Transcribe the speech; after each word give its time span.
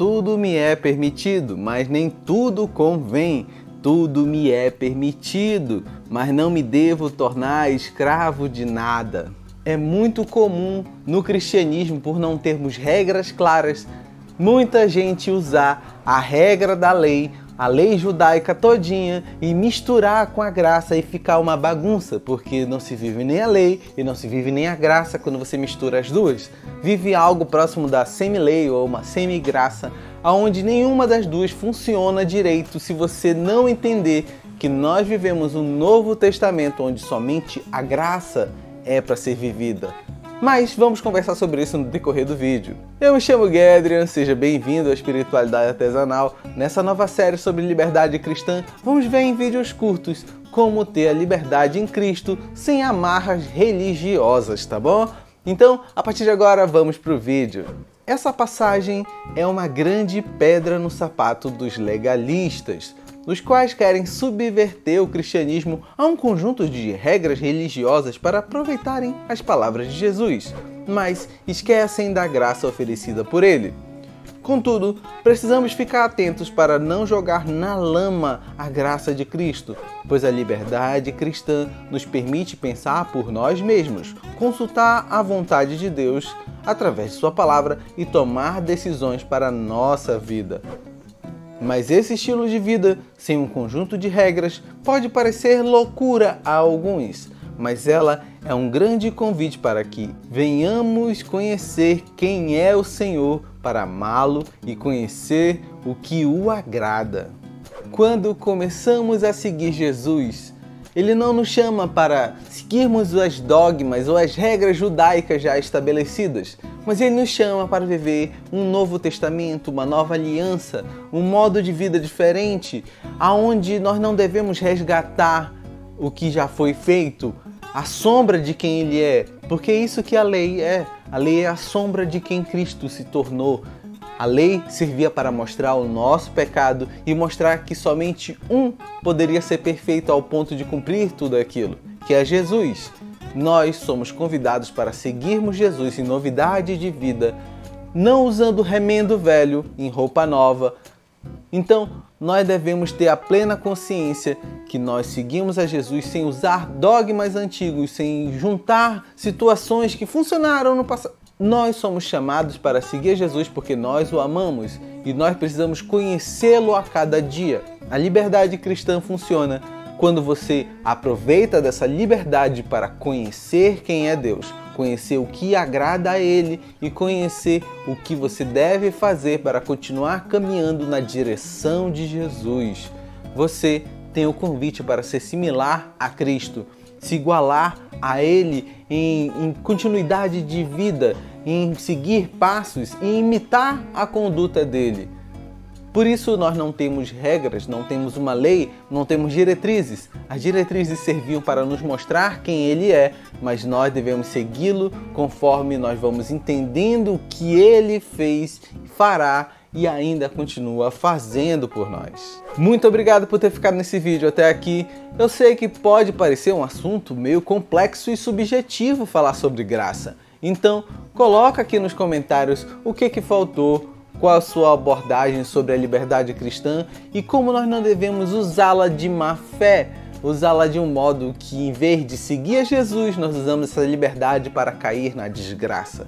Tudo 0.00 0.38
me 0.38 0.54
é 0.56 0.74
permitido, 0.74 1.58
mas 1.58 1.86
nem 1.86 2.08
tudo 2.08 2.66
convém. 2.66 3.46
Tudo 3.82 4.26
me 4.26 4.50
é 4.50 4.70
permitido, 4.70 5.84
mas 6.08 6.32
não 6.32 6.48
me 6.48 6.62
devo 6.62 7.10
tornar 7.10 7.70
escravo 7.70 8.48
de 8.48 8.64
nada. 8.64 9.30
É 9.62 9.76
muito 9.76 10.24
comum 10.24 10.82
no 11.06 11.22
cristianismo, 11.22 12.00
por 12.00 12.18
não 12.18 12.38
termos 12.38 12.78
regras 12.78 13.30
claras, 13.30 13.86
muita 14.38 14.88
gente 14.88 15.30
usar 15.30 16.00
a 16.06 16.18
regra 16.18 16.74
da 16.74 16.92
lei 16.92 17.30
a 17.60 17.66
lei 17.66 17.98
judaica 17.98 18.54
todinha 18.54 19.22
e 19.38 19.52
misturar 19.52 20.28
com 20.28 20.40
a 20.40 20.48
graça 20.48 20.96
e 20.96 21.02
ficar 21.02 21.38
uma 21.38 21.58
bagunça, 21.58 22.18
porque 22.18 22.64
não 22.64 22.80
se 22.80 22.96
vive 22.96 23.22
nem 23.22 23.38
a 23.38 23.46
lei 23.46 23.82
e 23.98 24.02
não 24.02 24.14
se 24.14 24.26
vive 24.26 24.50
nem 24.50 24.66
a 24.66 24.74
graça 24.74 25.18
quando 25.18 25.38
você 25.38 25.58
mistura 25.58 25.98
as 25.98 26.10
duas. 26.10 26.50
Vive 26.82 27.14
algo 27.14 27.44
próximo 27.44 27.86
da 27.86 28.06
semi-lei 28.06 28.70
ou 28.70 28.86
uma 28.86 29.04
semi-graça, 29.04 29.92
aonde 30.24 30.62
nenhuma 30.62 31.06
das 31.06 31.26
duas 31.26 31.50
funciona 31.50 32.24
direito 32.24 32.80
se 32.80 32.94
você 32.94 33.34
não 33.34 33.68
entender 33.68 34.24
que 34.58 34.66
nós 34.66 35.06
vivemos 35.06 35.54
um 35.54 35.76
novo 35.76 36.16
testamento 36.16 36.82
onde 36.82 37.02
somente 37.02 37.62
a 37.70 37.82
graça 37.82 38.50
é 38.86 39.02
para 39.02 39.16
ser 39.16 39.34
vivida. 39.34 39.92
Mas 40.40 40.72
vamos 40.72 41.02
conversar 41.02 41.34
sobre 41.34 41.62
isso 41.62 41.76
no 41.76 41.84
decorrer 41.84 42.24
do 42.24 42.34
vídeo. 42.34 42.74
Eu 42.98 43.12
me 43.12 43.20
chamo 43.20 43.50
Gedrian, 43.50 44.06
seja 44.06 44.34
bem-vindo 44.34 44.88
à 44.88 44.94
Espiritualidade 44.94 45.68
Artesanal. 45.68 46.34
Nessa 46.56 46.82
nova 46.82 47.06
série 47.06 47.36
sobre 47.36 47.66
liberdade 47.66 48.18
cristã, 48.18 48.64
vamos 48.82 49.04
ver 49.04 49.20
em 49.20 49.36
vídeos 49.36 49.70
curtos 49.70 50.24
como 50.50 50.86
ter 50.86 51.08
a 51.08 51.12
liberdade 51.12 51.78
em 51.78 51.86
Cristo 51.86 52.38
sem 52.54 52.82
amarras 52.82 53.44
religiosas, 53.44 54.64
tá 54.64 54.80
bom? 54.80 55.12
Então, 55.44 55.82
a 55.94 56.02
partir 56.02 56.24
de 56.24 56.30
agora, 56.30 56.66
vamos 56.66 56.96
para 56.96 57.12
o 57.12 57.18
vídeo. 57.18 57.66
Essa 58.06 58.32
passagem 58.32 59.04
é 59.36 59.46
uma 59.46 59.68
grande 59.68 60.22
pedra 60.22 60.78
no 60.78 60.88
sapato 60.88 61.50
dos 61.50 61.76
legalistas, 61.76 62.94
os 63.26 63.40
quais 63.40 63.74
querem 63.74 64.06
subverter 64.06 65.02
o 65.02 65.08
cristianismo 65.08 65.82
a 65.96 66.04
um 66.06 66.16
conjunto 66.16 66.68
de 66.68 66.92
regras 66.92 67.38
religiosas 67.38 68.16
para 68.16 68.38
aproveitarem 68.38 69.14
as 69.28 69.42
palavras 69.42 69.88
de 69.88 69.98
Jesus, 69.98 70.54
mas 70.86 71.28
esquecem 71.46 72.12
da 72.12 72.26
graça 72.26 72.66
oferecida 72.66 73.24
por 73.24 73.44
ele. 73.44 73.72
Contudo, 74.42 74.96
precisamos 75.22 75.74
ficar 75.74 76.04
atentos 76.04 76.48
para 76.48 76.78
não 76.78 77.06
jogar 77.06 77.46
na 77.46 77.76
lama 77.76 78.40
a 78.56 78.70
graça 78.70 79.14
de 79.14 79.24
Cristo, 79.24 79.76
pois 80.08 80.24
a 80.24 80.30
liberdade 80.30 81.12
cristã 81.12 81.68
nos 81.90 82.06
permite 82.06 82.56
pensar 82.56 83.12
por 83.12 83.30
nós 83.30 83.60
mesmos, 83.60 84.14
consultar 84.38 85.06
a 85.10 85.22
vontade 85.22 85.78
de 85.78 85.90
Deus 85.90 86.34
através 86.64 87.12
de 87.12 87.18
Sua 87.18 87.30
palavra 87.30 87.78
e 87.98 88.06
tomar 88.06 88.62
decisões 88.62 89.22
para 89.22 89.48
a 89.48 89.52
nossa 89.52 90.18
vida. 90.18 90.62
Mas 91.60 91.90
esse 91.90 92.14
estilo 92.14 92.48
de 92.48 92.58
vida, 92.58 92.98
sem 93.18 93.36
um 93.36 93.46
conjunto 93.46 93.98
de 93.98 94.08
regras, 94.08 94.62
pode 94.82 95.08
parecer 95.08 95.62
loucura 95.62 96.40
a 96.42 96.54
alguns, 96.54 97.30
mas 97.58 97.86
ela 97.86 98.24
é 98.44 98.54
um 98.54 98.70
grande 98.70 99.10
convite 99.10 99.58
para 99.58 99.84
que 99.84 100.10
venhamos 100.30 101.22
conhecer 101.22 102.02
quem 102.16 102.56
é 102.56 102.74
o 102.74 102.82
Senhor 102.82 103.42
para 103.62 103.82
amá-lo 103.82 104.44
e 104.66 104.74
conhecer 104.74 105.60
o 105.84 105.94
que 105.94 106.24
o 106.24 106.50
agrada. 106.50 107.30
Quando 107.90 108.34
começamos 108.34 109.22
a 109.22 109.32
seguir 109.34 109.72
Jesus, 109.72 110.54
ele 110.96 111.14
não 111.14 111.32
nos 111.32 111.48
chama 111.48 111.86
para 111.86 112.36
seguirmos 112.48 113.14
as 113.14 113.38
dogmas 113.38 114.08
ou 114.08 114.16
as 114.16 114.34
regras 114.34 114.76
judaicas 114.76 115.42
já 115.42 115.58
estabelecidas, 115.58 116.56
mas 116.86 117.00
ele 117.00 117.14
nos 117.14 117.28
chama 117.28 117.66
para 117.68 117.84
viver 117.84 118.32
um 118.52 118.70
novo 118.70 118.98
testamento, 118.98 119.70
uma 119.70 119.84
nova 119.86 120.14
aliança, 120.14 120.84
um 121.12 121.22
modo 121.22 121.62
de 121.62 121.72
vida 121.72 121.98
diferente, 121.98 122.84
aonde 123.18 123.78
nós 123.78 123.98
não 123.98 124.14
devemos 124.14 124.58
resgatar 124.58 125.54
o 125.98 126.10
que 126.10 126.30
já 126.30 126.48
foi 126.48 126.72
feito, 126.72 127.34
a 127.74 127.84
sombra 127.84 128.38
de 128.38 128.54
quem 128.54 128.80
ele 128.80 129.00
é, 129.00 129.26
porque 129.48 129.70
é 129.70 129.76
isso 129.76 130.02
que 130.02 130.16
a 130.16 130.22
lei 130.22 130.60
é. 130.60 130.86
A 131.12 131.18
lei 131.18 131.42
é 131.42 131.46
a 131.46 131.56
sombra 131.56 132.06
de 132.06 132.20
quem 132.20 132.42
Cristo 132.42 132.88
se 132.88 133.04
tornou. 133.04 133.64
A 134.18 134.24
lei 134.24 134.62
servia 134.68 135.10
para 135.10 135.32
mostrar 135.32 135.74
o 135.74 135.88
nosso 135.88 136.30
pecado 136.30 136.88
e 137.06 137.14
mostrar 137.14 137.64
que 137.64 137.74
somente 137.74 138.38
um 138.48 138.72
poderia 139.02 139.40
ser 139.40 139.58
perfeito 139.58 140.12
ao 140.12 140.22
ponto 140.22 140.54
de 140.54 140.64
cumprir 140.64 141.10
tudo 141.12 141.36
aquilo, 141.36 141.78
que 142.06 142.14
é 142.14 142.24
Jesus. 142.24 142.92
Nós 143.34 143.76
somos 143.76 144.10
convidados 144.10 144.70
para 144.70 144.92
seguirmos 144.92 145.56
Jesus 145.56 145.98
em 145.98 146.02
novidade 146.02 146.76
de 146.76 146.90
vida, 146.90 147.34
não 147.94 148.24
usando 148.24 148.62
remendo 148.62 149.18
velho 149.18 149.64
em 149.78 149.88
roupa 149.88 150.26
nova. 150.26 150.74
Então, 151.52 151.88
nós 152.20 152.46
devemos 152.46 152.92
ter 152.92 153.08
a 153.08 153.16
plena 153.16 153.56
consciência 153.56 154.36
que 154.68 154.78
nós 154.78 155.06
seguimos 155.06 155.58
a 155.58 155.66
Jesus 155.66 156.06
sem 156.06 156.24
usar 156.24 156.66
dogmas 156.66 157.36
antigos, 157.36 157.90
sem 157.90 158.38
juntar 158.38 159.06
situações 159.16 159.94
que 159.94 160.06
funcionaram 160.06 160.74
no 160.74 160.84
passado 160.84 161.20
nós 161.40 161.76
somos 161.76 162.04
chamados 162.04 162.58
para 162.58 162.82
seguir 162.82 163.16
Jesus 163.16 163.48
porque 163.48 163.74
nós 163.74 164.12
o 164.12 164.20
amamos 164.20 164.78
e 165.06 165.14
nós 165.14 165.34
precisamos 165.34 165.80
conhecê-lo 165.80 166.74
a 166.74 166.82
cada 166.82 167.22
dia. 167.22 167.62
A 167.90 167.96
liberdade 167.96 168.58
cristã 168.58 169.00
funciona 169.00 169.62
quando 170.00 170.22
você 170.22 170.66
aproveita 170.82 171.60
dessa 171.60 171.84
liberdade 171.86 172.62
para 172.62 172.88
conhecer 172.88 173.82
quem 173.82 174.08
é 174.08 174.16
Deus, 174.16 174.50
conhecer 174.74 175.18
o 175.18 175.26
que 175.26 175.54
agrada 175.54 176.12
a 176.12 176.18
Ele 176.18 176.58
e 176.80 176.90
conhecer 176.90 177.62
o 177.86 177.94
que 177.94 178.14
você 178.14 178.42
deve 178.42 178.90
fazer 178.90 179.40
para 179.40 179.60
continuar 179.60 180.26
caminhando 180.26 180.86
na 180.86 181.00
direção 181.00 181.92
de 181.92 182.06
Jesus. 182.06 182.90
Você 183.36 183.84
tem 184.14 184.26
o 184.26 184.32
convite 184.32 184.82
para 184.82 185.02
ser 185.02 185.20
similar 185.20 185.94
a 186.00 186.08
Cristo, 186.08 186.66
se 186.98 187.16
igualar 187.16 187.76
a 188.00 188.22
Ele 188.22 188.72
em, 188.88 189.26
em 189.26 189.52
continuidade 189.52 190.40
de 190.40 190.64
vida 190.64 191.14
em 191.44 191.74
seguir 191.74 192.28
passos 192.38 192.96
e 193.02 193.18
imitar 193.18 193.84
a 193.92 194.06
conduta 194.06 194.64
dele. 194.64 195.19
Por 195.92 196.06
isso 196.06 196.36
nós 196.36 196.56
não 196.56 196.70
temos 196.70 197.10
regras, 197.10 197.66
não 197.66 197.82
temos 197.82 198.16
uma 198.16 198.32
lei, 198.32 198.70
não 198.88 199.04
temos 199.04 199.32
diretrizes. 199.32 200.08
As 200.28 200.40
diretrizes 200.40 201.00
serviam 201.00 201.42
para 201.42 201.64
nos 201.64 201.82
mostrar 201.82 202.42
quem 202.42 202.66
ele 202.66 202.92
é, 202.92 203.12
mas 203.42 203.64
nós 203.64 203.92
devemos 203.92 204.28
segui-lo 204.28 204.92
conforme 205.12 205.76
nós 205.76 205.98
vamos 205.98 206.30
entendendo 206.30 207.14
o 207.14 207.20
que 207.28 207.58
ele 207.58 207.98
fez, 207.98 208.60
fará 208.96 209.50
e 209.74 209.86
ainda 209.86 210.28
continua 210.28 210.90
fazendo 210.90 211.68
por 211.68 211.90
nós. 211.90 212.42
Muito 212.56 212.86
obrigado 212.86 213.26
por 213.26 213.38
ter 213.38 213.50
ficado 213.50 213.74
nesse 213.74 213.98
vídeo 213.98 214.28
até 214.28 214.48
aqui. 214.48 214.86
Eu 215.18 215.28
sei 215.28 215.56
que 215.56 215.68
pode 215.68 216.12
parecer 216.12 216.52
um 216.52 216.62
assunto 216.62 217.14
meio 217.14 217.40
complexo 217.40 218.10
e 218.10 218.16
subjetivo 218.16 219.06
falar 219.06 219.34
sobre 219.34 219.64
graça. 219.64 220.16
Então, 220.42 220.84
coloca 221.14 221.62
aqui 221.62 221.78
nos 221.78 221.92
comentários 221.92 222.66
o 222.82 222.94
que, 222.94 223.10
que 223.10 223.20
faltou, 223.20 223.90
qual 224.20 224.36
a 224.36 224.40
sua 224.40 224.74
abordagem 224.74 225.42
sobre 225.42 225.72
a 225.72 225.76
liberdade 225.76 226.34
cristã 226.34 226.86
e 227.12 227.22
como 227.22 227.52
nós 227.52 227.66
não 227.66 227.82
devemos 227.82 228.32
usá-la 228.32 228.86
de 228.86 229.08
má 229.08 229.34
fé, 229.34 229.88
usá-la 230.22 230.66
de 230.66 230.78
um 230.78 230.86
modo 230.86 231.34
que, 231.38 231.56
em 231.56 231.72
vez 231.72 232.06
de 232.06 232.16
seguir 232.16 232.58
a 232.58 232.64
Jesus, 232.64 233.16
nós 233.16 233.34
usamos 233.34 233.70
essa 233.70 233.84
liberdade 233.84 234.50
para 234.50 234.72
cair 234.72 235.16
na 235.16 235.26
desgraça. 235.26 236.06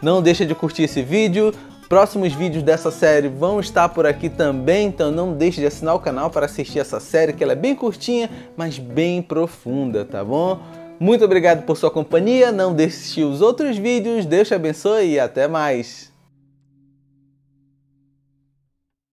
Não 0.00 0.22
deixa 0.22 0.46
de 0.46 0.54
curtir 0.54 0.84
esse 0.84 1.02
vídeo. 1.02 1.52
Próximos 1.88 2.34
vídeos 2.34 2.62
dessa 2.62 2.90
série 2.90 3.28
vão 3.28 3.58
estar 3.58 3.88
por 3.88 4.06
aqui 4.06 4.28
também, 4.28 4.88
então 4.88 5.10
não 5.10 5.32
deixe 5.32 5.58
de 5.58 5.66
assinar 5.66 5.94
o 5.94 6.00
canal 6.00 6.28
para 6.28 6.44
assistir 6.44 6.78
essa 6.78 7.00
série, 7.00 7.32
que 7.32 7.42
ela 7.42 7.54
é 7.54 7.56
bem 7.56 7.74
curtinha, 7.74 8.30
mas 8.56 8.78
bem 8.78 9.22
profunda, 9.22 10.04
tá 10.04 10.22
bom? 10.22 10.60
Muito 11.00 11.24
obrigado 11.24 11.64
por 11.64 11.78
sua 11.78 11.90
companhia, 11.90 12.52
não 12.52 12.74
deixe 12.74 13.14
de 13.14 13.24
os 13.24 13.40
outros 13.40 13.78
vídeos, 13.78 14.26
Deus 14.26 14.48
te 14.48 14.54
abençoe 14.54 15.12
e 15.12 15.18
até 15.18 15.48
mais! 15.48 16.17